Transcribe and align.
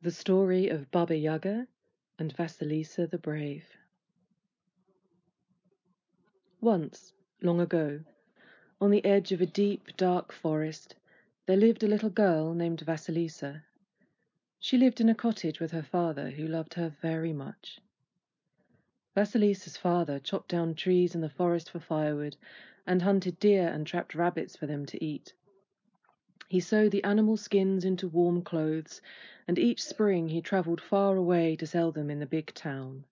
The 0.00 0.12
Story 0.12 0.68
of 0.68 0.92
Baba 0.92 1.16
Yaga 1.16 1.66
and 2.20 2.32
Vasilisa 2.32 3.08
the 3.10 3.18
Brave 3.18 3.66
Once, 6.60 7.12
long 7.42 7.60
ago, 7.60 8.04
on 8.80 8.92
the 8.92 9.04
edge 9.04 9.32
of 9.32 9.40
a 9.40 9.46
deep, 9.46 9.96
dark 9.96 10.30
forest, 10.30 10.94
there 11.46 11.56
lived 11.56 11.82
a 11.82 11.88
little 11.88 12.10
girl 12.10 12.54
named 12.54 12.78
Vasilisa. 12.82 13.64
She 14.60 14.78
lived 14.78 15.00
in 15.00 15.08
a 15.08 15.16
cottage 15.16 15.58
with 15.58 15.72
her 15.72 15.82
father, 15.82 16.30
who 16.30 16.46
loved 16.46 16.74
her 16.74 16.90
very 17.02 17.32
much. 17.32 17.80
Vasilisa's 19.16 19.76
father 19.76 20.20
chopped 20.20 20.50
down 20.50 20.76
trees 20.76 21.16
in 21.16 21.22
the 21.22 21.28
forest 21.28 21.70
for 21.70 21.80
firewood, 21.80 22.36
and 22.86 23.02
hunted 23.02 23.40
deer 23.40 23.66
and 23.66 23.84
trapped 23.84 24.14
rabbits 24.14 24.54
for 24.54 24.68
them 24.68 24.86
to 24.86 25.04
eat. 25.04 25.32
He 26.50 26.60
sewed 26.60 26.92
the 26.92 27.04
animal 27.04 27.36
skins 27.36 27.84
into 27.84 28.08
warm 28.08 28.40
clothes, 28.40 29.02
and 29.46 29.58
each 29.58 29.84
spring 29.84 30.30
he 30.30 30.40
traveled 30.40 30.80
far 30.80 31.14
away 31.14 31.54
to 31.56 31.66
sell 31.66 31.92
them 31.92 32.08
in 32.08 32.20
the 32.20 32.26
big 32.26 32.54
town. 32.54 33.04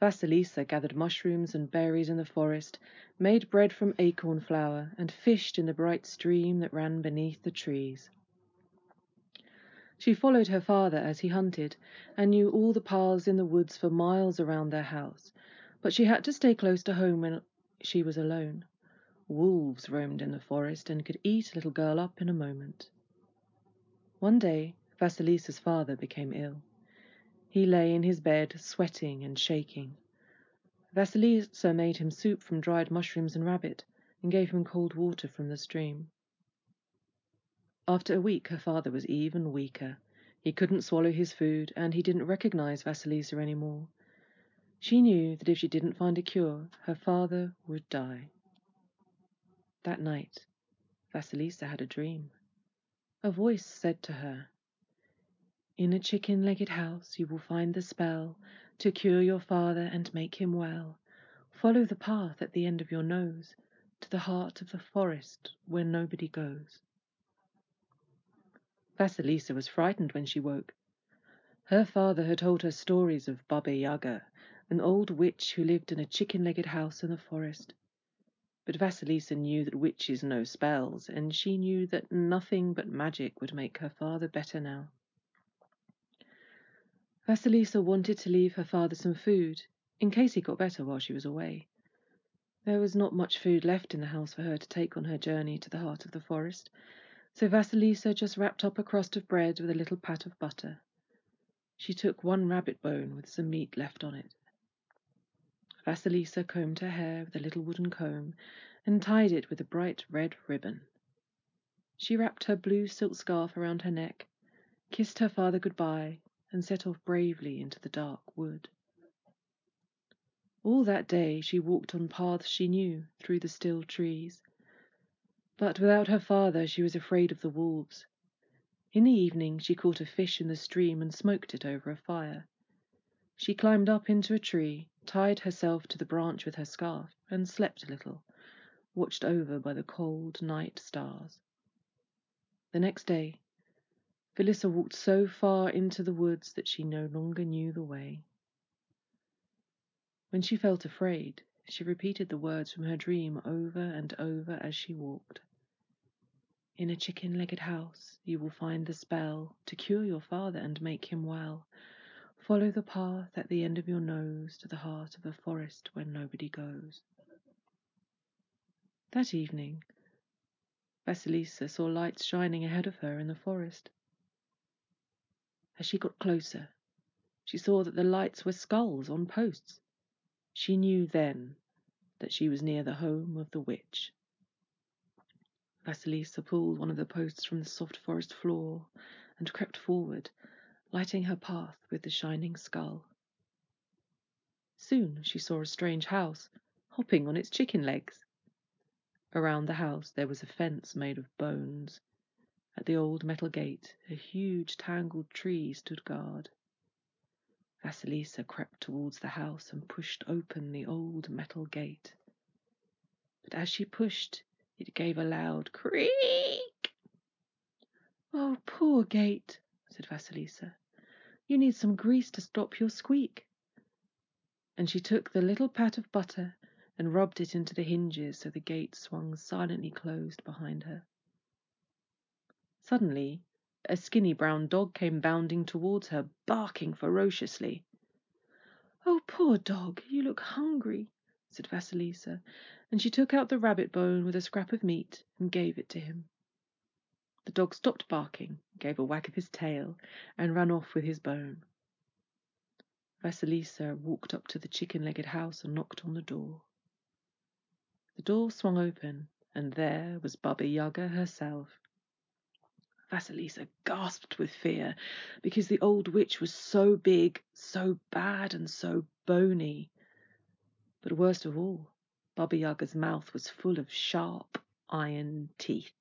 Vasilisa 0.00 0.66
gathered 0.66 0.94
mushrooms 0.94 1.54
and 1.54 1.70
berries 1.70 2.10
in 2.10 2.18
the 2.18 2.26
forest, 2.26 2.78
made 3.18 3.48
bread 3.48 3.72
from 3.72 3.94
acorn 3.98 4.38
flour, 4.38 4.92
and 4.98 5.10
fished 5.10 5.58
in 5.58 5.64
the 5.64 5.72
bright 5.72 6.04
stream 6.04 6.58
that 6.58 6.74
ran 6.74 7.00
beneath 7.00 7.42
the 7.42 7.50
trees. 7.50 8.10
She 9.96 10.12
followed 10.12 10.48
her 10.48 10.60
father 10.60 10.98
as 10.98 11.20
he 11.20 11.28
hunted, 11.28 11.74
and 12.18 12.32
knew 12.32 12.50
all 12.50 12.74
the 12.74 12.82
paths 12.82 13.26
in 13.28 13.38
the 13.38 13.46
woods 13.46 13.78
for 13.78 13.88
miles 13.88 14.38
around 14.38 14.68
their 14.68 14.82
house, 14.82 15.32
but 15.80 15.94
she 15.94 16.04
had 16.04 16.22
to 16.24 16.34
stay 16.34 16.54
close 16.54 16.82
to 16.82 16.92
home 16.92 17.22
when 17.22 17.40
she 17.80 18.02
was 18.02 18.18
alone. 18.18 18.66
Wolves 19.30 19.88
roamed 19.88 20.22
in 20.22 20.32
the 20.32 20.40
forest 20.40 20.90
and 20.90 21.04
could 21.04 21.16
eat 21.22 21.52
a 21.52 21.54
little 21.54 21.70
girl 21.70 22.00
up 22.00 22.20
in 22.20 22.28
a 22.28 22.32
moment. 22.32 22.90
One 24.18 24.40
day 24.40 24.74
Vasilisa's 24.98 25.60
father 25.60 25.94
became 25.94 26.32
ill. 26.32 26.60
He 27.48 27.64
lay 27.64 27.94
in 27.94 28.02
his 28.02 28.20
bed, 28.20 28.52
sweating 28.58 29.22
and 29.22 29.38
shaking. 29.38 29.96
Vasilisa 30.92 31.72
made 31.72 31.98
him 31.98 32.10
soup 32.10 32.42
from 32.42 32.60
dried 32.60 32.90
mushrooms 32.90 33.36
and 33.36 33.44
rabbit, 33.44 33.84
and 34.20 34.32
gave 34.32 34.50
him 34.50 34.64
cold 34.64 34.94
water 34.94 35.28
from 35.28 35.48
the 35.48 35.56
stream. 35.56 36.10
After 37.86 38.14
a 38.14 38.20
week 38.20 38.48
her 38.48 38.58
father 38.58 38.90
was 38.90 39.06
even 39.06 39.52
weaker. 39.52 39.96
He 40.42 40.50
couldn't 40.50 40.82
swallow 40.82 41.12
his 41.12 41.32
food, 41.32 41.72
and 41.76 41.94
he 41.94 42.02
didn't 42.02 42.26
recognize 42.26 42.82
Vasilisa 42.82 43.38
any 43.40 43.54
more. 43.54 43.86
She 44.80 45.00
knew 45.00 45.36
that 45.36 45.48
if 45.48 45.56
she 45.56 45.68
didn't 45.68 45.96
find 45.96 46.18
a 46.18 46.22
cure, 46.22 46.68
her 46.82 46.96
father 46.96 47.54
would 47.68 47.88
die. 47.88 48.30
That 49.82 49.98
night 50.02 50.44
Vasilisa 51.10 51.66
had 51.66 51.80
a 51.80 51.86
dream. 51.86 52.32
A 53.22 53.30
voice 53.30 53.64
said 53.64 54.02
to 54.02 54.12
her, 54.12 54.48
In 55.78 55.94
a 55.94 55.98
chicken-legged 55.98 56.68
house 56.68 57.18
you 57.18 57.26
will 57.26 57.38
find 57.38 57.72
the 57.72 57.80
spell 57.80 58.36
to 58.76 58.92
cure 58.92 59.22
your 59.22 59.40
father 59.40 59.88
and 59.90 60.12
make 60.12 60.34
him 60.34 60.52
well. 60.52 60.98
Follow 61.50 61.86
the 61.86 61.96
path 61.96 62.42
at 62.42 62.52
the 62.52 62.66
end 62.66 62.82
of 62.82 62.90
your 62.90 63.02
nose 63.02 63.54
to 64.02 64.10
the 64.10 64.18
heart 64.18 64.60
of 64.60 64.70
the 64.70 64.78
forest 64.78 65.54
where 65.64 65.82
nobody 65.84 66.28
goes. 66.28 66.82
Vasilisa 68.98 69.54
was 69.54 69.66
frightened 69.66 70.12
when 70.12 70.26
she 70.26 70.40
woke. 70.40 70.74
Her 71.64 71.86
father 71.86 72.26
had 72.26 72.36
told 72.36 72.60
her 72.60 72.70
stories 72.70 73.28
of 73.28 73.48
Baba 73.48 73.74
Yaga, 73.74 74.26
an 74.68 74.82
old 74.82 75.08
witch 75.08 75.54
who 75.54 75.64
lived 75.64 75.90
in 75.90 75.98
a 75.98 76.04
chicken-legged 76.04 76.66
house 76.66 77.02
in 77.02 77.08
the 77.08 77.16
forest. 77.16 77.72
But 78.70 78.78
Vasilisa 78.78 79.34
knew 79.34 79.64
that 79.64 79.74
witches 79.74 80.22
know 80.22 80.44
spells, 80.44 81.08
and 81.08 81.34
she 81.34 81.58
knew 81.58 81.88
that 81.88 82.12
nothing 82.12 82.72
but 82.72 82.86
magic 82.86 83.40
would 83.40 83.52
make 83.52 83.78
her 83.78 83.88
father 83.88 84.28
better 84.28 84.60
now. 84.60 84.92
Vasilisa 87.26 87.82
wanted 87.82 88.16
to 88.18 88.30
leave 88.30 88.54
her 88.54 88.62
father 88.62 88.94
some 88.94 89.14
food, 89.14 89.60
in 89.98 90.12
case 90.12 90.34
he 90.34 90.40
got 90.40 90.56
better 90.56 90.84
while 90.84 91.00
she 91.00 91.12
was 91.12 91.24
away. 91.24 91.66
There 92.64 92.78
was 92.78 92.94
not 92.94 93.12
much 93.12 93.40
food 93.40 93.64
left 93.64 93.92
in 93.92 93.98
the 93.98 94.06
house 94.06 94.34
for 94.34 94.42
her 94.42 94.56
to 94.56 94.68
take 94.68 94.96
on 94.96 95.02
her 95.06 95.18
journey 95.18 95.58
to 95.58 95.68
the 95.68 95.78
heart 95.78 96.04
of 96.04 96.12
the 96.12 96.20
forest, 96.20 96.70
so 97.34 97.48
Vasilisa 97.48 98.14
just 98.14 98.36
wrapped 98.36 98.64
up 98.64 98.78
a 98.78 98.84
crust 98.84 99.16
of 99.16 99.26
bread 99.26 99.58
with 99.58 99.70
a 99.70 99.74
little 99.74 99.96
pat 99.96 100.26
of 100.26 100.38
butter. 100.38 100.78
She 101.76 101.92
took 101.92 102.22
one 102.22 102.46
rabbit 102.46 102.80
bone 102.82 103.16
with 103.16 103.28
some 103.28 103.50
meat 103.50 103.76
left 103.76 104.04
on 104.04 104.14
it. 104.14 104.32
Vasilisa 105.86 106.44
combed 106.46 106.80
her 106.80 106.90
hair 106.90 107.24
with 107.24 107.34
a 107.34 107.40
little 107.40 107.62
wooden 107.62 107.88
comb 107.88 108.34
and 108.86 109.02
tied 109.02 109.30
it 109.30 109.50
with 109.50 109.60
a 109.60 109.64
bright 109.64 110.06
red 110.10 110.34
ribbon. 110.46 110.80
She 111.98 112.16
wrapped 112.16 112.44
her 112.44 112.56
blue 112.56 112.86
silk 112.86 113.14
scarf 113.14 113.54
around 113.54 113.82
her 113.82 113.90
neck, 113.90 114.26
kissed 114.90 115.18
her 115.18 115.28
father 115.28 115.58
good-bye, 115.58 116.20
and 116.50 116.64
set 116.64 116.86
off 116.86 116.98
bravely 117.04 117.60
into 117.60 117.78
the 117.78 117.90
dark 117.90 118.22
wood. 118.38 118.70
All 120.62 120.82
that 120.84 121.06
day 121.06 121.42
she 121.42 121.58
walked 121.58 121.94
on 121.94 122.08
paths 122.08 122.48
she 122.48 122.68
knew 122.68 123.04
through 123.18 123.40
the 123.40 123.48
still 123.50 123.82
trees. 123.82 124.40
But 125.58 125.78
without 125.78 126.08
her 126.08 126.18
father 126.18 126.66
she 126.66 126.82
was 126.82 126.96
afraid 126.96 127.30
of 127.30 127.42
the 127.42 127.50
wolves. 127.50 128.06
In 128.94 129.04
the 129.04 129.12
evening 129.12 129.58
she 129.58 129.74
caught 129.74 130.00
a 130.00 130.06
fish 130.06 130.40
in 130.40 130.48
the 130.48 130.56
stream 130.56 131.02
and 131.02 131.12
smoked 131.12 131.52
it 131.52 131.66
over 131.66 131.90
a 131.90 131.96
fire. 131.98 132.48
She 133.36 133.54
climbed 133.54 133.90
up 133.90 134.08
into 134.08 134.32
a 134.32 134.38
tree, 134.38 134.88
tied 135.04 135.40
herself 135.40 135.86
to 135.88 135.98
the 135.98 136.06
branch 136.06 136.46
with 136.46 136.54
her 136.54 136.64
scarf, 136.64 137.10
and 137.30 137.46
slept 137.46 137.84
a 137.84 137.86
little, 137.90 138.22
watched 138.94 139.24
over 139.24 139.58
by 139.58 139.72
the 139.72 139.82
cold 139.82 140.40
night 140.42 140.78
stars. 140.78 141.38
The 142.72 142.80
next 142.80 143.06
day, 143.06 143.38
Vasilisa 144.36 144.70
walked 144.70 144.94
so 144.94 145.26
far 145.26 145.68
into 145.68 146.02
the 146.02 146.14
woods 146.14 146.52
that 146.54 146.68
she 146.68 146.82
no 146.82 147.06
longer 147.12 147.44
knew 147.44 147.72
the 147.72 147.82
way. 147.82 148.22
When 150.30 150.42
she 150.42 150.56
felt 150.56 150.84
afraid, 150.84 151.42
she 151.68 151.84
repeated 151.84 152.28
the 152.28 152.38
words 152.38 152.72
from 152.72 152.84
her 152.84 152.96
dream 152.96 153.42
over 153.44 153.80
and 153.80 154.14
over 154.18 154.58
as 154.62 154.74
she 154.74 154.94
walked. 154.94 155.40
In 156.78 156.88
a 156.88 156.96
chicken-legged 156.96 157.58
house 157.58 158.18
you 158.24 158.38
will 158.38 158.50
find 158.50 158.86
the 158.86 158.94
spell 158.94 159.54
to 159.66 159.76
cure 159.76 160.04
your 160.04 160.20
father 160.20 160.58
and 160.58 160.80
make 160.80 161.12
him 161.12 161.24
well. 161.24 161.66
Follow 162.38 162.70
the 162.70 162.82
path 162.82 163.36
at 163.36 163.48
the 163.48 163.62
end 163.62 163.76
of 163.76 163.88
your 163.88 164.00
nose 164.00 164.56
to 164.58 164.68
the 164.68 164.76
heart 164.76 165.16
of 165.16 165.22
the 165.22 165.32
forest 165.32 165.90
where 165.92 166.06
nobody 166.06 166.48
goes. 166.48 167.02
That 169.12 169.34
evening, 169.34 169.82
Vasilisa 171.04 171.68
saw 171.68 171.86
lights 171.86 172.24
shining 172.24 172.64
ahead 172.64 172.86
of 172.86 172.94
her 172.98 173.18
in 173.18 173.26
the 173.26 173.34
forest. 173.34 173.90
As 175.80 175.86
she 175.86 175.98
got 175.98 176.20
closer, 176.20 176.68
she 177.44 177.58
saw 177.58 177.82
that 177.82 177.96
the 177.96 178.04
lights 178.04 178.44
were 178.44 178.52
skulls 178.52 179.10
on 179.10 179.26
posts. 179.26 179.80
She 180.52 180.76
knew 180.76 181.08
then 181.08 181.56
that 182.20 182.32
she 182.32 182.48
was 182.48 182.62
near 182.62 182.84
the 182.84 182.94
home 182.94 183.36
of 183.36 183.50
the 183.50 183.58
witch. 183.58 184.12
Vasilisa 185.84 186.40
pulled 186.40 186.78
one 186.78 186.90
of 186.90 186.96
the 186.96 187.04
posts 187.04 187.44
from 187.44 187.58
the 187.58 187.64
soft 187.68 187.96
forest 187.96 188.32
floor 188.32 188.86
and 189.40 189.52
crept 189.52 189.76
forward, 189.76 190.30
lighting 190.92 191.24
her 191.24 191.34
path 191.34 191.78
with 191.90 192.02
the 192.02 192.10
shining 192.10 192.56
skull. 192.56 193.04
Soon 194.76 195.24
she 195.24 195.40
saw 195.40 195.60
a 195.60 195.66
strange 195.66 196.06
house, 196.06 196.48
hopping 196.90 197.26
on 197.26 197.36
its 197.36 197.50
chicken 197.50 197.82
legs. 197.82 198.24
Around 199.32 199.66
the 199.66 199.74
house 199.74 200.10
there 200.10 200.26
was 200.26 200.42
a 200.42 200.46
fence 200.46 200.96
made 200.96 201.16
of 201.16 201.36
bones. 201.38 202.00
At 202.76 202.86
the 202.86 202.96
old 202.96 203.22
metal 203.22 203.48
gate 203.48 203.94
a 204.08 204.14
huge 204.14 204.76
tangled 204.76 205.30
tree 205.30 205.72
stood 205.72 206.04
guard. 206.04 206.50
Vasilisa 207.82 208.42
crept 208.42 208.80
towards 208.80 209.20
the 209.20 209.28
house 209.28 209.72
and 209.72 209.88
pushed 209.88 210.24
open 210.26 210.72
the 210.72 210.84
old 210.84 211.28
metal 211.28 211.64
gate. 211.66 212.12
But 213.44 213.54
as 213.54 213.68
she 213.68 213.84
pushed, 213.84 214.42
it 214.78 214.94
gave 214.94 215.16
a 215.16 215.24
loud 215.24 215.72
creak. 215.72 216.92
"Oh, 218.34 218.58
poor 218.66 219.04
gate," 219.04 219.60
said 219.90 220.06
Vasilisa. 220.06 220.74
You 221.46 221.56
need 221.56 221.76
some 221.76 221.94
grease 221.94 222.32
to 222.32 222.40
stop 222.40 222.80
your 222.80 222.90
squeak. 222.90 223.46
And 224.76 224.90
she 224.90 224.98
took 224.98 225.32
the 225.32 225.42
little 225.42 225.68
pat 225.68 225.98
of 225.98 226.10
butter 226.10 226.56
and 227.00 227.14
rubbed 227.14 227.40
it 227.40 227.54
into 227.54 227.72
the 227.72 227.82
hinges 227.82 228.36
so 228.36 228.50
the 228.50 228.60
gate 228.60 228.94
swung 228.94 229.34
silently 229.34 229.90
closed 229.90 230.44
behind 230.44 230.82
her. 230.82 231.02
Suddenly, 232.82 233.40
a 233.88 233.96
skinny 233.96 234.34
brown 234.34 234.66
dog 234.66 234.92
came 234.92 235.18
bounding 235.18 235.64
towards 235.64 236.08
her, 236.08 236.28
barking 236.44 236.92
ferociously. 236.92 237.82
Oh, 239.06 239.22
poor 239.26 239.56
dog, 239.56 240.02
you 240.10 240.22
look 240.22 240.40
hungry, 240.40 241.08
said 241.48 241.66
Vasilisa, 241.68 242.42
and 242.92 243.00
she 243.00 243.08
took 243.08 243.32
out 243.32 243.48
the 243.48 243.58
rabbit 243.58 243.92
bone 243.92 244.26
with 244.26 244.36
a 244.36 244.42
scrap 244.42 244.70
of 244.74 244.84
meat 244.84 245.24
and 245.38 245.50
gave 245.50 245.78
it 245.78 245.88
to 245.88 246.00
him. 246.00 246.26
The 247.46 247.52
dog 247.52 247.74
stopped 247.74 248.08
barking, 248.08 248.58
gave 248.78 248.98
a 248.98 249.04
wag 249.04 249.26
of 249.26 249.34
his 249.34 249.48
tail, 249.48 249.96
and 250.36 250.54
ran 250.54 250.70
off 250.70 250.94
with 250.94 251.04
his 251.04 251.18
bone. 251.18 251.64
Vasilisa 253.22 253.96
walked 253.96 254.34
up 254.34 254.46
to 254.48 254.58
the 254.58 254.68
chicken-legged 254.68 255.24
house 255.24 255.64
and 255.64 255.74
knocked 255.74 256.04
on 256.04 256.12
the 256.12 256.20
door. 256.20 256.60
The 258.16 258.22
door 258.22 258.50
swung 258.50 258.76
open, 258.76 259.28
and 259.54 259.72
there 259.72 260.18
was 260.22 260.34
Baba 260.34 260.66
Yaga 260.66 261.08
herself. 261.08 261.68
Vasilisa 263.10 263.68
gasped 263.84 264.38
with 264.38 264.52
fear, 264.52 264.96
because 265.42 265.68
the 265.68 265.80
old 265.80 266.08
witch 266.08 266.40
was 266.40 266.52
so 266.52 266.96
big, 266.96 267.42
so 267.52 267.98
bad, 268.10 268.52
and 268.52 268.68
so 268.68 269.06
bony. 269.26 269.90
But 271.02 271.12
worst 271.12 271.44
of 271.44 271.56
all, 271.56 271.90
Baba 272.34 272.56
Yaga's 272.56 272.94
mouth 272.94 273.32
was 273.32 273.48
full 273.48 273.78
of 273.78 273.92
sharp 273.92 274.62
iron 274.88 275.50
teeth. 275.56 275.92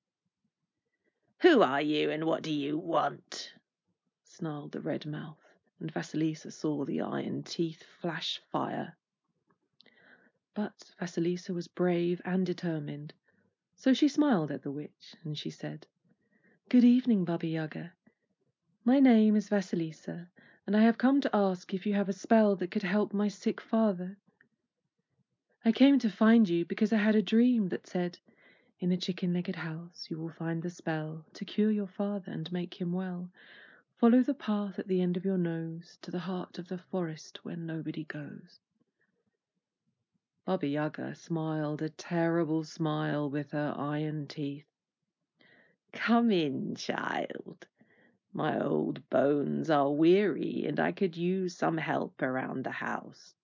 Who 1.42 1.62
are 1.62 1.82
you 1.82 2.10
and 2.10 2.26
what 2.26 2.44
do 2.44 2.52
you 2.52 2.78
want? 2.78 3.54
snarled 4.24 4.72
the 4.72 4.82
red 4.82 5.06
mouth, 5.06 5.44
and 5.80 5.92
Vasilisa 5.92 6.52
saw 6.52 6.86
the 6.86 7.02
iron 7.02 7.44
teeth 7.44 7.84
flash 8.02 8.42
fire. 8.52 8.98
But 10.62 10.92
Vasilisa 11.00 11.54
was 11.54 11.70
brave 11.70 12.22
and 12.26 12.46
determined, 12.46 13.14
so 13.78 13.94
she 13.94 14.10
smiled 14.10 14.52
at 14.52 14.62
the 14.62 14.74
witch, 14.74 15.16
and 15.24 15.38
she 15.38 15.50
said, 15.50 15.88
Good 16.68 16.84
evening, 16.84 17.24
Baba 17.24 17.48
Yaga. 17.48 17.94
My 18.84 19.00
name 19.00 19.38
is 19.38 19.48
Vasilisa, 19.48 20.28
and 20.68 20.76
I 20.76 20.82
have 20.82 20.98
come 20.98 21.22
to 21.22 21.34
ask 21.34 21.74
if 21.74 21.86
you 21.86 21.94
have 21.94 22.10
a 22.10 22.12
spell 22.12 22.58
that 22.58 22.72
could 22.72 22.84
help 22.84 23.14
my 23.14 23.30
sick 23.30 23.62
father. 23.62 24.18
I 25.64 25.72
came 25.72 25.98
to 26.00 26.10
find 26.10 26.50
you 26.50 26.66
because 26.66 26.92
I 26.92 26.98
had 26.98 27.16
a 27.16 27.22
dream 27.22 27.70
that 27.70 27.88
said, 27.88 28.20
In 28.82 28.92
a 28.92 28.98
chicken-legged 28.98 29.56
house 29.56 30.08
you 30.10 30.18
will 30.18 30.34
find 30.34 30.62
the 30.62 30.70
spell 30.70 31.26
to 31.36 31.46
cure 31.46 31.72
your 31.72 31.88
father 31.88 32.34
and 32.34 32.52
make 32.52 32.82
him 32.82 32.92
well. 32.92 33.32
Follow 33.96 34.24
the 34.24 34.34
path 34.34 34.78
at 34.78 34.90
the 34.90 35.02
end 35.02 35.16
of 35.16 35.24
your 35.24 35.38
nose 35.38 35.98
to 36.02 36.12
the 36.12 36.20
heart 36.20 36.60
of 36.60 36.68
the 36.68 36.80
forest 36.80 37.46
where 37.46 37.56
nobody 37.56 38.04
goes. 38.04 38.60
Baba 40.46 40.68
Yaga 40.68 41.16
smiled 41.16 41.82
a 41.82 41.90
terrible 41.90 42.64
smile 42.64 43.30
with 43.30 43.52
her 43.52 43.76
iron 43.78 44.26
teeth. 44.26 44.66
Come 45.92 46.32
in, 46.32 46.76
child. 46.76 47.68
My 48.32 48.60
old 48.60 49.08
bones 49.10 49.70
are 49.70 49.92
weary 49.92 50.66
and 50.66 50.80
I 50.80 50.92
could 50.92 51.18
use 51.18 51.56
some 51.58 51.78
help 51.78 52.22
around 52.22 52.64
the 52.64 52.72
house. 52.72 53.36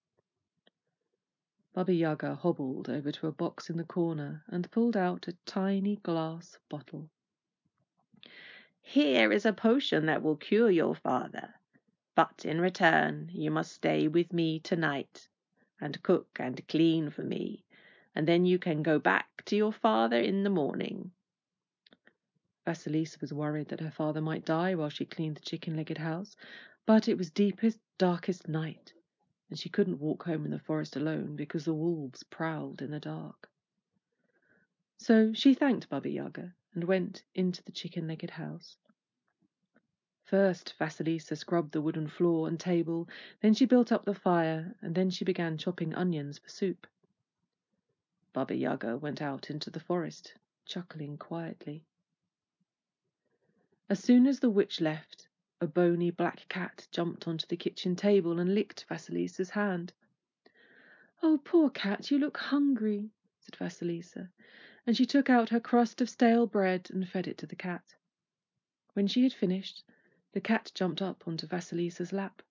Baba 1.73 1.93
Yaga 1.93 2.35
hobbled 2.35 2.89
over 2.89 3.11
to 3.11 3.27
a 3.27 3.31
box 3.31 3.69
in 3.69 3.77
the 3.77 3.83
corner 3.83 4.43
and 4.47 4.71
pulled 4.71 4.95
out 4.95 5.27
a 5.27 5.35
tiny 5.45 5.97
glass 5.97 6.57
bottle. 6.69 7.09
Here 8.81 9.31
is 9.33 9.45
a 9.45 9.51
potion 9.53 10.05
that 10.05 10.23
will 10.23 10.37
cure 10.37 10.71
your 10.71 10.95
father, 10.95 11.55
but 12.15 12.45
in 12.45 12.61
return 12.61 13.29
you 13.33 13.51
must 13.51 13.73
stay 13.73 14.07
with 14.07 14.31
me 14.31 14.59
tonight 14.59 15.27
and 15.81 16.01
cook 16.03 16.37
and 16.39 16.67
clean 16.67 17.09
for 17.09 17.23
me, 17.23 17.63
and 18.15 18.27
then 18.27 18.45
you 18.45 18.57
can 18.57 18.83
go 18.83 18.99
back 18.99 19.43
to 19.45 19.55
your 19.55 19.73
father 19.73 20.17
in 20.17 20.43
the 20.43 20.49
morning. 20.49 21.11
Vasilisa 22.65 23.21
was 23.21 23.33
worried 23.33 23.67
that 23.69 23.79
her 23.79 23.91
father 23.91 24.21
might 24.21 24.45
die 24.45 24.73
while 24.75 24.89
she 24.89 25.05
cleaned 25.05 25.37
the 25.37 25.41
chicken-legged 25.41 25.97
house, 25.97 26.35
but 26.85 27.07
it 27.07 27.17
was 27.17 27.29
deepest, 27.29 27.79
darkest 27.97 28.47
night, 28.47 28.93
and 29.49 29.59
she 29.59 29.69
couldn't 29.69 29.99
walk 29.99 30.23
home 30.23 30.45
in 30.45 30.51
the 30.51 30.59
forest 30.59 30.95
alone 30.95 31.35
because 31.35 31.65
the 31.65 31.73
wolves 31.73 32.23
prowled 32.23 32.81
in 32.81 32.91
the 32.91 32.99
dark. 32.99 33.49
So 34.97 35.33
she 35.33 35.53
thanked 35.53 35.89
Baba 35.89 36.09
Yaga 36.09 36.53
and 36.73 36.83
went 36.83 37.23
into 37.35 37.63
the 37.63 37.71
chicken-legged 37.71 38.31
house. 38.31 38.77
First 40.27 40.73
Vasilisa 40.79 41.35
scrubbed 41.35 41.71
the 41.71 41.83
wooden 41.83 42.07
floor 42.07 42.47
and 42.47 42.59
table, 42.59 43.07
then 43.41 43.53
she 43.53 43.65
built 43.67 43.91
up 43.91 44.05
the 44.05 44.15
fire, 44.15 44.73
and 44.81 44.95
then 44.95 45.11
she 45.11 45.23
began 45.23 45.55
chopping 45.55 45.93
onions 45.93 46.39
for 46.39 46.49
soup. 46.49 46.87
Baba 48.33 48.55
Yaga 48.55 48.97
went 48.97 49.21
out 49.21 49.51
into 49.51 49.69
the 49.69 49.79
forest, 49.79 50.33
chuckling 50.65 51.15
quietly. 51.19 51.85
As 53.87 53.99
soon 54.03 54.25
as 54.25 54.39
the 54.39 54.49
witch 54.49 54.81
left, 54.81 55.27
a 55.61 55.67
bony 55.67 56.09
black 56.09 56.49
cat 56.49 56.87
jumped 56.89 57.27
onto 57.27 57.45
the 57.45 57.55
kitchen 57.55 57.95
table 57.95 58.39
and 58.39 58.55
licked 58.55 58.87
Vasilisa's 58.89 59.51
hand. 59.51 59.93
"Oh, 61.21 61.37
poor 61.37 61.69
cat, 61.69 62.09
you 62.09 62.17
look 62.17 62.37
hungry," 62.37 63.11
said 63.41 63.57
Vasilisa, 63.57 64.31
and 64.87 64.97
she 64.97 65.05
took 65.05 65.29
out 65.29 65.49
her 65.49 65.59
crust 65.59 66.01
of 66.01 66.09
stale 66.09 66.47
bread 66.47 66.89
and 66.89 67.07
fed 67.07 67.27
it 67.27 67.37
to 67.37 67.45
the 67.45 67.55
cat. 67.55 67.93
When 68.93 69.05
she 69.05 69.21
had 69.21 69.31
finished, 69.33 69.83
the 70.35 70.41
cat 70.41 70.69
jumped 70.75 71.01
up 71.01 71.23
onto 71.25 71.47
Vasilisa's 71.47 72.11
lap. 72.11 72.41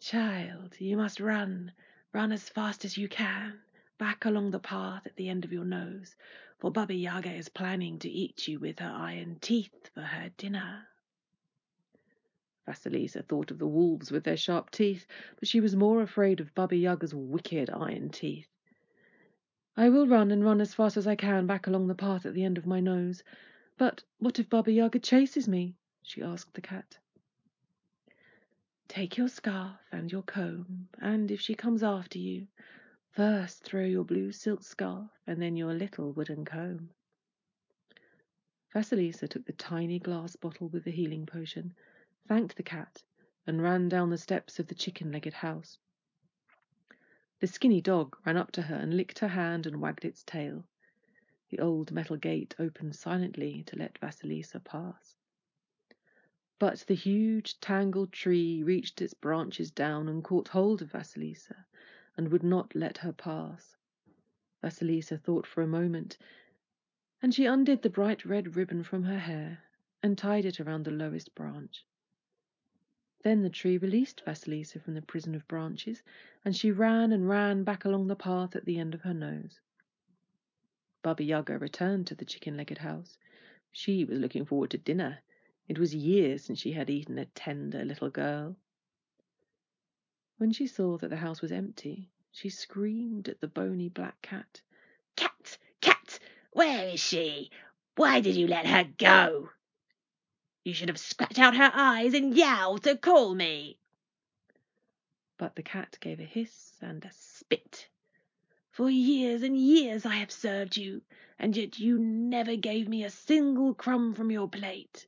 Child, 0.00 0.74
you 0.80 0.96
must 0.96 1.20
run, 1.20 1.70
run 2.12 2.32
as 2.32 2.48
fast 2.48 2.84
as 2.84 2.98
you 2.98 3.08
can, 3.08 3.60
back 3.96 4.24
along 4.24 4.50
the 4.50 4.58
path 4.58 5.06
at 5.06 5.14
the 5.14 5.28
end 5.28 5.44
of 5.44 5.52
your 5.52 5.64
nose, 5.64 6.16
for 6.58 6.72
Baba 6.72 6.94
Yaga 6.94 7.32
is 7.32 7.48
planning 7.48 8.00
to 8.00 8.10
eat 8.10 8.48
you 8.48 8.58
with 8.58 8.80
her 8.80 8.90
iron 8.90 9.38
teeth 9.40 9.88
for 9.94 10.00
her 10.00 10.28
dinner. 10.36 10.88
Vasilisa 12.66 13.22
thought 13.22 13.52
of 13.52 13.60
the 13.60 13.68
wolves 13.68 14.10
with 14.10 14.24
their 14.24 14.36
sharp 14.36 14.72
teeth, 14.72 15.06
but 15.38 15.46
she 15.46 15.60
was 15.60 15.76
more 15.76 16.02
afraid 16.02 16.40
of 16.40 16.52
Baba 16.56 16.74
Yaga's 16.74 17.14
wicked 17.14 17.70
iron 17.70 18.08
teeth. 18.08 18.48
I 19.76 19.90
will 19.90 20.08
run 20.08 20.32
and 20.32 20.44
run 20.44 20.60
as 20.60 20.74
fast 20.74 20.96
as 20.96 21.06
I 21.06 21.14
can 21.14 21.46
back 21.46 21.68
along 21.68 21.86
the 21.86 21.94
path 21.94 22.26
at 22.26 22.34
the 22.34 22.42
end 22.42 22.58
of 22.58 22.66
my 22.66 22.80
nose. 22.80 23.22
But 23.78 24.02
what 24.18 24.40
if 24.40 24.50
Baba 24.50 24.72
Yaga 24.72 24.98
chases 24.98 25.46
me? 25.46 25.76
She 26.08 26.22
asked 26.22 26.54
the 26.54 26.60
cat. 26.60 26.98
Take 28.86 29.16
your 29.16 29.26
scarf 29.26 29.80
and 29.90 30.12
your 30.12 30.22
comb, 30.22 30.88
and 31.00 31.32
if 31.32 31.40
she 31.40 31.56
comes 31.56 31.82
after 31.82 32.16
you, 32.16 32.46
first 33.10 33.64
throw 33.64 33.84
your 33.84 34.04
blue 34.04 34.30
silk 34.30 34.62
scarf 34.62 35.10
and 35.26 35.42
then 35.42 35.56
your 35.56 35.74
little 35.74 36.12
wooden 36.12 36.44
comb. 36.44 36.90
Vasilisa 38.72 39.26
took 39.26 39.46
the 39.46 39.52
tiny 39.52 39.98
glass 39.98 40.36
bottle 40.36 40.68
with 40.68 40.84
the 40.84 40.92
healing 40.92 41.26
potion, 41.26 41.74
thanked 42.28 42.56
the 42.56 42.62
cat, 42.62 43.02
and 43.44 43.60
ran 43.60 43.88
down 43.88 44.10
the 44.10 44.16
steps 44.16 44.60
of 44.60 44.68
the 44.68 44.76
chicken-legged 44.76 45.32
house. 45.32 45.76
The 47.40 47.48
skinny 47.48 47.80
dog 47.80 48.16
ran 48.24 48.36
up 48.36 48.52
to 48.52 48.62
her 48.62 48.76
and 48.76 48.96
licked 48.96 49.18
her 49.18 49.28
hand 49.28 49.66
and 49.66 49.80
wagged 49.80 50.04
its 50.04 50.22
tail. 50.22 50.64
The 51.50 51.58
old 51.58 51.90
metal 51.90 52.16
gate 52.16 52.54
opened 52.60 52.94
silently 52.94 53.64
to 53.64 53.76
let 53.76 53.98
Vasilisa 53.98 54.60
pass. 54.62 55.16
But 56.58 56.86
the 56.86 56.94
huge 56.94 57.60
tangled 57.60 58.12
tree 58.12 58.62
reached 58.62 59.02
its 59.02 59.12
branches 59.12 59.70
down 59.70 60.08
and 60.08 60.24
caught 60.24 60.48
hold 60.48 60.80
of 60.80 60.92
Vasilisa 60.92 61.66
and 62.16 62.28
would 62.30 62.42
not 62.42 62.74
let 62.74 62.96
her 62.96 63.12
pass. 63.12 63.76
Vasilisa 64.62 65.18
thought 65.18 65.46
for 65.46 65.60
a 65.60 65.66
moment, 65.66 66.16
and 67.20 67.34
she 67.34 67.44
undid 67.44 67.82
the 67.82 67.90
bright 67.90 68.24
red 68.24 68.56
ribbon 68.56 68.82
from 68.84 69.02
her 69.02 69.18
hair 69.18 69.64
and 70.02 70.16
tied 70.16 70.46
it 70.46 70.58
around 70.58 70.86
the 70.86 70.90
lowest 70.90 71.34
branch. 71.34 71.84
Then 73.22 73.42
the 73.42 73.50
tree 73.50 73.76
released 73.76 74.22
Vasilisa 74.24 74.80
from 74.80 74.94
the 74.94 75.02
prison 75.02 75.34
of 75.34 75.46
branches, 75.46 76.02
and 76.42 76.56
she 76.56 76.70
ran 76.70 77.12
and 77.12 77.28
ran 77.28 77.64
back 77.64 77.84
along 77.84 78.06
the 78.06 78.16
path 78.16 78.56
at 78.56 78.64
the 78.64 78.78
end 78.78 78.94
of 78.94 79.02
her 79.02 79.12
nose. 79.12 79.60
Baba 81.02 81.22
Yaga 81.22 81.58
returned 81.58 82.06
to 82.06 82.14
the 82.14 82.24
chicken-legged 82.24 82.78
house. 82.78 83.18
She 83.72 84.06
was 84.06 84.18
looking 84.18 84.46
forward 84.46 84.70
to 84.70 84.78
dinner 84.78 85.18
it 85.68 85.78
was 85.78 85.94
years 85.94 86.44
since 86.44 86.60
she 86.60 86.72
had 86.72 86.88
eaten 86.88 87.18
a 87.18 87.24
tender 87.24 87.84
little 87.84 88.08
girl. 88.10 88.56
When 90.38 90.52
she 90.52 90.66
saw 90.66 90.96
that 90.98 91.08
the 91.08 91.16
house 91.16 91.42
was 91.42 91.50
empty, 91.50 92.10
she 92.30 92.50
screamed 92.50 93.28
at 93.28 93.40
the 93.40 93.48
bony 93.48 93.88
black 93.88 94.22
cat. 94.22 94.60
Cat! 95.16 95.58
Cat! 95.80 96.20
Where 96.52 96.88
is 96.90 97.00
she? 97.00 97.50
Why 97.96 98.20
did 98.20 98.36
you 98.36 98.46
let 98.46 98.66
her 98.66 98.84
go? 98.84 99.50
You 100.62 100.72
should 100.74 100.88
have 100.88 100.98
scratched 100.98 101.38
out 101.38 101.56
her 101.56 101.72
eyes 101.74 102.14
and 102.14 102.36
yowled 102.36 102.84
to 102.84 102.96
call 102.96 103.34
me. 103.34 103.78
But 105.38 105.56
the 105.56 105.62
cat 105.62 105.98
gave 106.00 106.20
a 106.20 106.24
hiss 106.24 106.76
and 106.80 107.04
a 107.04 107.10
spit. 107.12 107.88
For 108.70 108.88
years 108.90 109.42
and 109.42 109.56
years 109.56 110.06
I 110.06 110.16
have 110.16 110.30
served 110.30 110.76
you, 110.76 111.02
and 111.38 111.56
yet 111.56 111.78
you 111.78 111.98
never 111.98 112.54
gave 112.56 112.88
me 112.88 113.02
a 113.02 113.10
single 113.10 113.74
crumb 113.74 114.14
from 114.14 114.30
your 114.30 114.48
plate. 114.48 115.06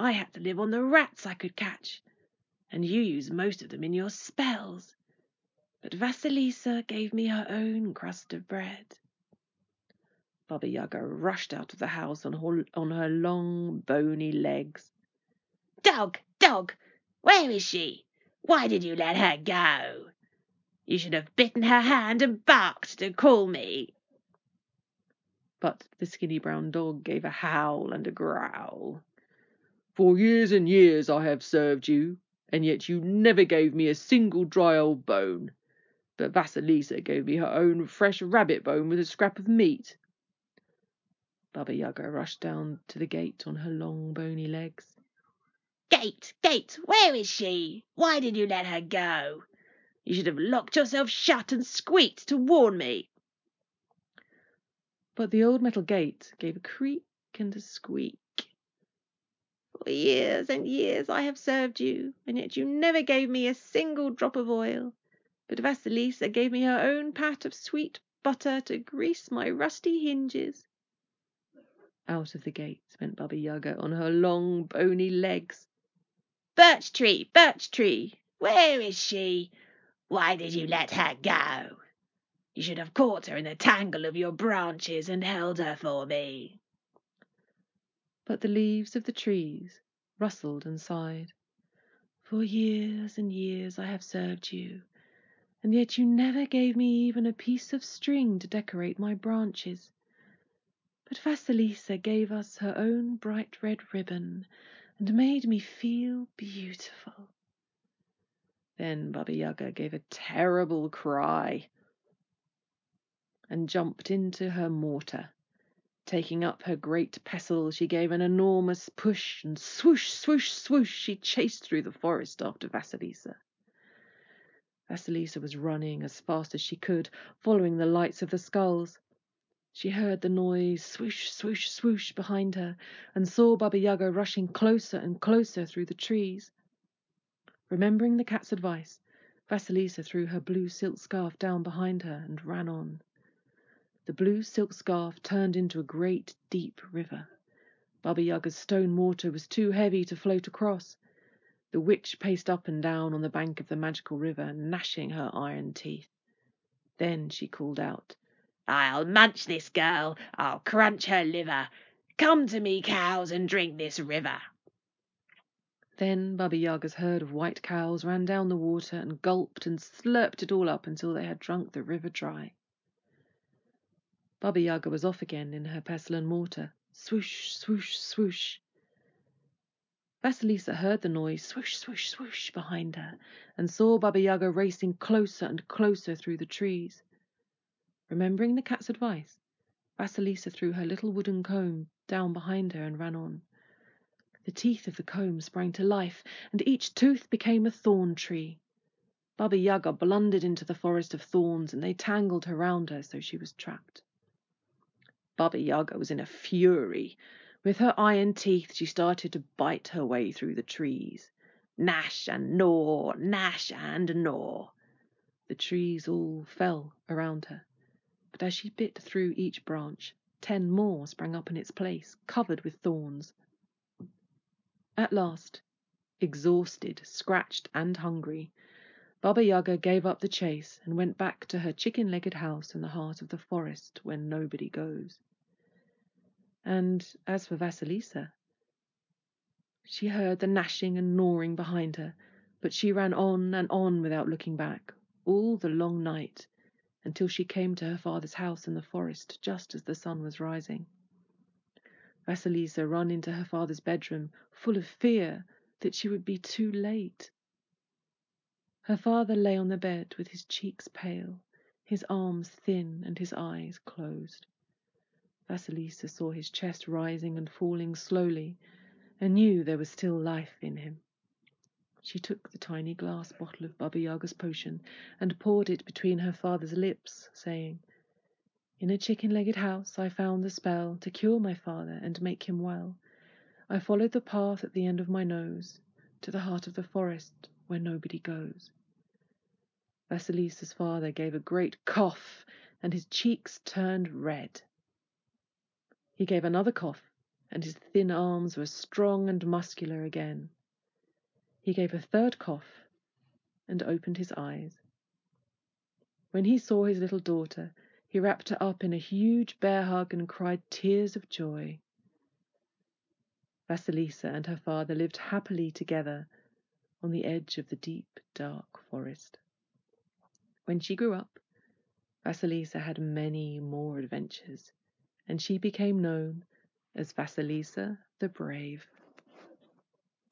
I 0.00 0.12
had 0.12 0.32
to 0.34 0.40
live 0.40 0.60
on 0.60 0.70
the 0.70 0.84
rats 0.84 1.26
I 1.26 1.34
could 1.34 1.56
catch, 1.56 2.00
and 2.70 2.84
you 2.84 3.02
used 3.02 3.32
most 3.32 3.62
of 3.62 3.68
them 3.68 3.82
in 3.82 3.92
your 3.92 4.10
spells. 4.10 4.94
But 5.82 5.92
Vasilisa 5.92 6.86
gave 6.86 7.12
me 7.12 7.26
her 7.26 7.44
own 7.48 7.92
crust 7.94 8.32
of 8.32 8.46
bread. 8.46 8.94
Baba 10.46 10.68
Yaga 10.68 11.02
rushed 11.04 11.52
out 11.52 11.72
of 11.72 11.80
the 11.80 11.88
house 11.88 12.24
on 12.24 12.32
her, 12.34 12.64
on 12.74 12.92
her 12.92 13.08
long, 13.08 13.80
bony 13.80 14.30
legs. 14.30 14.92
Dog, 15.82 16.18
dog, 16.38 16.74
where 17.22 17.50
is 17.50 17.64
she? 17.64 18.04
Why 18.42 18.68
did 18.68 18.84
you 18.84 18.94
let 18.94 19.16
her 19.16 19.36
go? 19.36 20.10
You 20.86 20.98
should 20.98 21.14
have 21.14 21.34
bitten 21.34 21.64
her 21.64 21.80
hand 21.80 22.22
and 22.22 22.46
barked 22.46 23.00
to 23.00 23.12
call 23.12 23.48
me. 23.48 23.94
But 25.58 25.82
the 25.98 26.06
skinny 26.06 26.38
brown 26.38 26.70
dog 26.70 27.02
gave 27.02 27.24
a 27.24 27.30
howl 27.30 27.92
and 27.92 28.06
a 28.06 28.12
growl. 28.12 29.02
For 29.98 30.16
years 30.16 30.52
and 30.52 30.68
years 30.68 31.10
I 31.10 31.24
have 31.24 31.42
served 31.42 31.88
you, 31.88 32.18
and 32.50 32.64
yet 32.64 32.88
you 32.88 33.00
never 33.00 33.42
gave 33.42 33.74
me 33.74 33.88
a 33.88 33.96
single 33.96 34.44
dry 34.44 34.76
old 34.78 35.04
bone. 35.04 35.50
But 36.16 36.30
Vasilisa 36.30 37.00
gave 37.00 37.26
me 37.26 37.34
her 37.34 37.48
own 37.48 37.84
fresh 37.88 38.22
rabbit 38.22 38.62
bone 38.62 38.88
with 38.88 39.00
a 39.00 39.04
scrap 39.04 39.40
of 39.40 39.48
meat. 39.48 39.96
Baba 41.52 41.74
Yaga 41.74 42.08
rushed 42.08 42.38
down 42.38 42.78
to 42.86 43.00
the 43.00 43.08
gate 43.08 43.42
on 43.44 43.56
her 43.56 43.72
long 43.72 44.12
bony 44.12 44.46
legs. 44.46 44.86
Gate, 45.88 46.32
Gate, 46.42 46.78
where 46.84 47.12
is 47.12 47.28
she? 47.28 47.82
Why 47.96 48.20
did 48.20 48.36
you 48.36 48.46
let 48.46 48.66
her 48.66 48.80
go? 48.80 49.42
You 50.04 50.14
should 50.14 50.28
have 50.28 50.38
locked 50.38 50.76
yourself 50.76 51.10
shut 51.10 51.50
and 51.50 51.66
squeaked 51.66 52.28
to 52.28 52.36
warn 52.36 52.78
me. 52.78 53.10
But 55.16 55.32
the 55.32 55.42
old 55.42 55.60
metal 55.60 55.82
gate 55.82 56.34
gave 56.38 56.54
a 56.56 56.60
creak 56.60 57.02
and 57.36 57.52
a 57.56 57.60
squeak. 57.60 58.20
For 59.84 59.90
years 59.90 60.50
and 60.50 60.66
years 60.66 61.08
I 61.08 61.22
have 61.22 61.38
served 61.38 61.78
you, 61.78 62.12
and 62.26 62.36
yet 62.36 62.56
you 62.56 62.64
never 62.64 63.00
gave 63.00 63.30
me 63.30 63.46
a 63.46 63.54
single 63.54 64.10
drop 64.10 64.34
of 64.36 64.50
oil. 64.50 64.92
But 65.46 65.60
Vasilisa 65.60 66.28
gave 66.28 66.52
me 66.52 66.62
her 66.62 66.80
own 66.80 67.12
pat 67.12 67.44
of 67.44 67.54
sweet 67.54 68.00
butter 68.22 68.60
to 68.62 68.78
grease 68.78 69.30
my 69.30 69.48
rusty 69.48 70.00
hinges. 70.00 70.66
Out 72.08 72.34
of 72.34 72.44
the 72.44 72.50
gate 72.50 72.82
went 73.00 73.16
Baba 73.16 73.36
Yaga 73.36 73.76
on 73.78 73.92
her 73.92 74.10
long 74.10 74.64
bony 74.64 75.10
legs. 75.10 75.66
Birch 76.56 76.92
tree, 76.92 77.30
birch 77.32 77.70
tree, 77.70 78.20
where 78.38 78.80
is 78.80 78.98
she? 78.98 79.50
Why 80.08 80.36
did 80.36 80.54
you 80.54 80.66
let 80.66 80.90
her 80.90 81.14
go? 81.22 81.76
You 82.54 82.62
should 82.62 82.78
have 82.78 82.94
caught 82.94 83.26
her 83.26 83.36
in 83.36 83.44
the 83.44 83.54
tangle 83.54 84.04
of 84.04 84.16
your 84.16 84.32
branches 84.32 85.08
and 85.08 85.22
held 85.22 85.58
her 85.58 85.76
for 85.76 86.04
me. 86.04 86.60
But 88.28 88.42
the 88.42 88.48
leaves 88.48 88.94
of 88.94 89.04
the 89.04 89.12
trees 89.12 89.80
rustled 90.18 90.66
and 90.66 90.78
sighed. 90.78 91.32
For 92.22 92.44
years 92.44 93.16
and 93.16 93.32
years 93.32 93.78
I 93.78 93.86
have 93.86 94.04
served 94.04 94.52
you, 94.52 94.82
and 95.62 95.72
yet 95.72 95.96
you 95.96 96.04
never 96.04 96.44
gave 96.44 96.76
me 96.76 97.06
even 97.06 97.24
a 97.24 97.32
piece 97.32 97.72
of 97.72 97.82
string 97.82 98.38
to 98.40 98.46
decorate 98.46 98.98
my 98.98 99.14
branches. 99.14 99.88
But 101.06 101.16
Vasilisa 101.16 101.96
gave 101.96 102.30
us 102.30 102.58
her 102.58 102.76
own 102.76 103.16
bright 103.16 103.62
red 103.62 103.94
ribbon 103.94 104.46
and 104.98 105.14
made 105.14 105.48
me 105.48 105.58
feel 105.58 106.28
beautiful. 106.36 107.30
Then 108.76 109.10
Baba 109.10 109.32
Yaga 109.32 109.72
gave 109.72 109.94
a 109.94 110.00
terrible 110.10 110.90
cry 110.90 111.66
and 113.48 113.70
jumped 113.70 114.10
into 114.10 114.50
her 114.50 114.68
mortar. 114.68 115.30
Taking 116.08 116.42
up 116.42 116.62
her 116.62 116.74
great 116.74 117.22
pestle, 117.24 117.70
she 117.70 117.86
gave 117.86 118.12
an 118.12 118.22
enormous 118.22 118.88
push, 118.88 119.44
and 119.44 119.58
swoosh, 119.58 120.08
swoosh, 120.08 120.50
swoosh, 120.50 120.90
she 120.90 121.16
chased 121.16 121.62
through 121.62 121.82
the 121.82 121.92
forest 121.92 122.40
after 122.40 122.66
Vasilisa. 122.66 123.36
Vasilisa 124.88 125.38
was 125.38 125.54
running 125.54 126.02
as 126.02 126.18
fast 126.18 126.54
as 126.54 126.62
she 126.62 126.76
could, 126.76 127.10
following 127.36 127.76
the 127.76 127.84
lights 127.84 128.22
of 128.22 128.30
the 128.30 128.38
skulls. 128.38 128.98
She 129.70 129.90
heard 129.90 130.22
the 130.22 130.30
noise 130.30 130.82
swoosh, 130.82 131.28
swoosh, 131.28 131.68
swoosh 131.68 132.12
behind 132.12 132.54
her, 132.54 132.78
and 133.14 133.28
saw 133.28 133.58
Baba 133.58 133.76
Yaga 133.76 134.10
rushing 134.10 134.48
closer 134.48 134.96
and 134.96 135.20
closer 135.20 135.66
through 135.66 135.84
the 135.84 135.92
trees. 135.92 136.50
Remembering 137.68 138.16
the 138.16 138.24
cat's 138.24 138.50
advice, 138.50 138.98
Vasilisa 139.50 140.02
threw 140.02 140.24
her 140.24 140.40
blue 140.40 140.70
silk 140.70 140.96
scarf 140.96 141.38
down 141.38 141.62
behind 141.62 142.02
her 142.04 142.24
and 142.26 142.42
ran 142.46 142.66
on. 142.66 143.02
The 144.08 144.14
blue 144.14 144.42
silk 144.42 144.72
scarf 144.72 145.22
turned 145.22 145.54
into 145.54 145.80
a 145.80 145.82
great 145.82 146.34
deep 146.48 146.80
river. 146.92 147.28
Baba 148.00 148.22
Yaga's 148.22 148.56
stone 148.56 148.88
mortar 148.88 149.30
was 149.30 149.46
too 149.46 149.70
heavy 149.70 150.02
to 150.06 150.16
float 150.16 150.46
across. 150.46 150.96
The 151.72 151.80
witch 151.80 152.18
paced 152.18 152.48
up 152.48 152.68
and 152.68 152.82
down 152.82 153.12
on 153.12 153.20
the 153.20 153.28
bank 153.28 153.60
of 153.60 153.68
the 153.68 153.76
magical 153.76 154.16
river, 154.16 154.54
gnashing 154.54 155.10
her 155.10 155.30
iron 155.34 155.74
teeth. 155.74 156.08
Then 156.96 157.28
she 157.28 157.46
called 157.48 157.78
out, 157.78 158.16
I'll 158.66 159.04
munch 159.04 159.44
this 159.44 159.68
girl, 159.68 160.16
I'll 160.36 160.60
crunch 160.60 161.04
her 161.04 161.22
liver. 161.22 161.68
Come 162.16 162.46
to 162.46 162.60
me, 162.60 162.80
cows, 162.80 163.30
and 163.30 163.46
drink 163.46 163.76
this 163.76 164.00
river. 164.00 164.40
Then 165.98 166.34
Baba 166.34 166.56
Yaga's 166.56 166.94
herd 166.94 167.20
of 167.20 167.34
white 167.34 167.60
cows 167.60 168.06
ran 168.06 168.24
down 168.24 168.48
the 168.48 168.56
water 168.56 168.96
and 168.96 169.20
gulped 169.20 169.66
and 169.66 169.78
slurped 169.78 170.42
it 170.42 170.50
all 170.50 170.70
up 170.70 170.86
until 170.86 171.12
they 171.12 171.26
had 171.26 171.38
drunk 171.38 171.72
the 171.72 171.82
river 171.82 172.08
dry. 172.08 172.52
Baba 174.40 174.60
Yaga 174.60 174.88
was 174.88 175.04
off 175.04 175.20
again 175.20 175.52
in 175.52 175.64
her 175.64 175.80
pestle 175.80 176.14
and 176.14 176.24
mortar. 176.24 176.72
Swoosh, 176.92 177.48
swoosh, 177.50 177.96
swoosh. 177.96 178.58
Vasilisa 180.22 180.76
heard 180.76 181.02
the 181.02 181.08
noise 181.08 181.42
swoosh, 181.42 181.74
swoosh, 181.74 182.08
swoosh 182.08 182.52
behind 182.52 182.94
her, 182.94 183.18
and 183.56 183.68
saw 183.68 183.98
Baba 183.98 184.20
Yaga 184.20 184.48
racing 184.48 184.94
closer 184.94 185.46
and 185.46 185.66
closer 185.66 186.14
through 186.14 186.36
the 186.36 186.46
trees. 186.46 187.02
Remembering 188.10 188.54
the 188.54 188.62
cat's 188.62 188.88
advice, 188.88 189.40
Vasilisa 189.98 190.52
threw 190.52 190.70
her 190.70 190.86
little 190.86 191.10
wooden 191.10 191.42
comb 191.42 191.88
down 192.06 192.32
behind 192.32 192.72
her 192.74 192.84
and 192.84 192.96
ran 192.96 193.16
on. 193.16 193.42
The 194.44 194.52
teeth 194.52 194.86
of 194.86 194.94
the 194.94 195.02
comb 195.02 195.40
sprang 195.40 195.72
to 195.72 195.82
life, 195.82 196.22
and 196.52 196.62
each 196.64 196.94
tooth 196.94 197.28
became 197.28 197.66
a 197.66 197.72
thorn 197.72 198.14
tree. 198.14 198.60
Baba 199.36 199.56
Yaga 199.56 199.92
blundered 199.92 200.44
into 200.44 200.64
the 200.64 200.76
forest 200.76 201.12
of 201.12 201.22
thorns, 201.22 201.74
and 201.74 201.82
they 201.82 201.92
tangled 201.92 202.44
her 202.44 202.54
round 202.54 202.90
her, 202.90 203.02
so 203.02 203.18
she 203.18 203.36
was 203.36 203.50
trapped. 203.50 204.02
Baba 205.38 205.56
Yaga 205.60 205.96
was 205.96 206.10
in 206.10 206.18
a 206.18 206.26
fury. 206.26 207.16
With 207.62 207.78
her 207.78 207.94
iron 207.96 208.34
teeth 208.34 208.74
she 208.74 208.84
started 208.86 209.32
to 209.34 209.44
bite 209.56 209.86
her 209.94 210.04
way 210.04 210.32
through 210.32 210.56
the 210.56 210.64
trees. 210.64 211.30
Gnash 211.76 212.26
and 212.28 212.58
gnaw, 212.58 213.12
gnash 213.16 213.70
and 213.70 214.12
gnaw. 214.24 214.72
The 215.46 215.54
trees 215.54 216.08
all 216.08 216.42
fell 216.44 216.92
around 217.08 217.44
her 217.44 217.64
but 218.32 218.42
as 218.42 218.52
she 218.52 218.70
bit 218.70 218.98
through 218.98 219.34
each 219.36 219.64
branch, 219.64 220.12
ten 220.40 220.68
more 220.68 221.06
sprang 221.06 221.36
up 221.36 221.50
in 221.50 221.56
its 221.56 221.70
place, 221.70 222.16
covered 222.26 222.62
with 222.62 222.74
thorns. 222.80 223.32
At 224.96 225.12
last, 225.12 225.60
exhausted, 226.20 227.00
scratched, 227.04 227.68
and 227.72 227.96
hungry, 227.98 228.50
Baba 229.20 229.42
Yaga 229.42 229.76
gave 229.76 230.06
up 230.06 230.20
the 230.20 230.28
chase 230.28 230.80
and 230.84 230.96
went 230.96 231.18
back 231.18 231.44
to 231.46 231.58
her 231.58 231.72
chicken 231.72 232.08
legged 232.08 232.34
house 232.34 232.76
in 232.76 232.80
the 232.80 232.88
heart 232.88 233.20
of 233.20 233.28
the 233.28 233.38
forest 233.38 233.98
where 234.04 234.16
nobody 234.16 234.68
goes. 234.68 235.18
And 236.64 237.04
as 237.26 237.46
for 237.46 237.56
Vasilisa, 237.56 238.30
she 239.84 240.06
heard 240.06 240.38
the 240.38 240.46
gnashing 240.46 240.96
and 240.98 241.16
gnawing 241.16 241.56
behind 241.56 241.96
her, 241.96 242.14
but 242.60 242.72
she 242.72 242.92
ran 242.92 243.12
on 243.12 243.54
and 243.54 243.66
on 243.70 244.02
without 244.02 244.28
looking 244.28 244.56
back, 244.56 244.94
all 245.24 245.56
the 245.56 245.68
long 245.68 246.04
night, 246.04 246.46
until 247.04 247.26
she 247.26 247.44
came 247.44 247.74
to 247.74 247.86
her 247.86 247.98
father's 247.98 248.34
house 248.34 248.68
in 248.68 248.74
the 248.74 248.82
forest 248.82 249.42
just 249.42 249.74
as 249.74 249.82
the 249.82 249.96
sun 249.96 250.22
was 250.22 250.38
rising. 250.38 250.86
Vasilisa 252.24 252.86
ran 252.86 253.10
into 253.10 253.32
her 253.32 253.44
father's 253.44 253.80
bedroom, 253.80 254.30
full 254.52 254.76
of 254.76 254.86
fear 254.86 255.44
that 255.80 255.94
she 255.94 256.08
would 256.08 256.24
be 256.24 256.38
too 256.38 256.70
late. 256.70 257.32
Her 258.88 258.96
father 258.96 259.36
lay 259.36 259.54
on 259.54 259.68
the 259.68 259.76
bed 259.76 260.14
with 260.16 260.28
his 260.28 260.46
cheeks 260.46 260.88
pale, 260.88 261.38
his 261.84 262.06
arms 262.08 262.48
thin, 262.48 263.02
and 263.04 263.18
his 263.18 263.34
eyes 263.34 263.78
closed. 263.84 264.46
Vasilisa 265.46 266.08
saw 266.08 266.30
his 266.30 266.48
chest 266.48 266.88
rising 266.88 267.36
and 267.36 267.50
falling 267.50 267.94
slowly, 267.94 268.56
and 269.20 269.34
knew 269.34 269.62
there 269.62 269.76
was 269.76 269.90
still 269.90 270.18
life 270.18 270.56
in 270.62 270.78
him. 270.78 271.02
She 272.00 272.18
took 272.18 272.48
the 272.48 272.56
tiny 272.56 272.94
glass 272.94 273.30
bottle 273.30 273.66
of 273.66 273.76
Baba 273.76 273.98
Yaga's 273.98 274.32
potion 274.32 274.80
and 275.20 275.38
poured 275.38 275.68
it 275.68 275.84
between 275.84 276.20
her 276.20 276.32
father's 276.32 276.72
lips, 276.72 277.28
saying, 277.34 277.80
In 278.80 278.88
a 278.88 278.96
chicken-legged 278.96 279.56
house 279.56 279.98
I 279.98 280.08
found 280.08 280.42
the 280.42 280.48
spell 280.48 280.96
to 281.02 281.10
cure 281.10 281.38
my 281.38 281.52
father 281.52 282.00
and 282.02 282.22
make 282.22 282.48
him 282.48 282.60
well. 282.62 282.96
I 283.68 283.80
followed 283.80 284.12
the 284.12 284.22
path 284.22 284.64
at 284.64 284.72
the 284.72 284.86
end 284.86 284.98
of 284.98 285.10
my 285.10 285.24
nose 285.24 285.78
to 286.22 286.30
the 286.30 286.40
heart 286.40 286.66
of 286.66 286.72
the 286.72 286.82
forest 286.82 287.50
where 287.66 287.78
nobody 287.78 288.18
goes. 288.20 288.70
Vasilisa's 290.10 290.72
father 290.72 291.12
gave 291.12 291.34
a 291.34 291.40
great 291.40 291.84
cough 291.84 292.46
and 292.82 292.92
his 292.92 293.04
cheeks 293.06 293.60
turned 293.64 294.24
red. 294.24 294.62
He 296.14 296.24
gave 296.24 296.44
another 296.44 296.72
cough 296.72 297.12
and 297.50 297.62
his 297.62 297.74
thin 297.74 298.10
arms 298.10 298.56
were 298.56 298.66
strong 298.66 299.28
and 299.28 299.46
muscular 299.46 300.04
again. 300.04 300.48
He 301.60 301.74
gave 301.74 301.92
a 301.92 302.00
third 302.00 302.38
cough 302.38 302.88
and 303.66 303.82
opened 303.82 304.16
his 304.16 304.32
eyes. 304.36 304.80
When 306.30 306.44
he 306.44 306.58
saw 306.58 306.84
his 306.84 306.98
little 306.98 307.18
daughter, 307.18 307.72
he 308.08 308.18
wrapped 308.18 308.48
her 308.48 308.56
up 308.62 308.82
in 308.82 308.94
a 308.94 308.98
huge 308.98 309.60
bear 309.60 309.82
hug 309.82 310.14
and 310.14 310.28
cried 310.28 310.62
tears 310.70 311.16
of 311.16 311.28
joy. 311.28 311.78
Vasilisa 313.68 314.28
and 314.28 314.46
her 314.46 314.56
father 314.56 314.94
lived 314.94 315.18
happily 315.18 315.70
together 315.70 316.26
on 317.02 317.10
the 317.10 317.24
edge 317.26 317.58
of 317.58 317.68
the 317.68 317.76
deep, 317.76 318.18
dark 318.32 318.80
forest. 318.90 319.38
When 320.68 320.80
she 320.80 320.96
grew 320.96 321.14
up, 321.14 321.40
Vasilisa 322.26 322.78
had 322.78 322.98
many 322.98 323.58
more 323.58 323.98
adventures, 323.98 324.70
and 325.26 325.40
she 325.40 325.56
became 325.56 326.02
known 326.02 326.44
as 326.94 327.14
Vasilisa 327.14 327.96
the 328.18 328.28
Brave. 328.28 328.86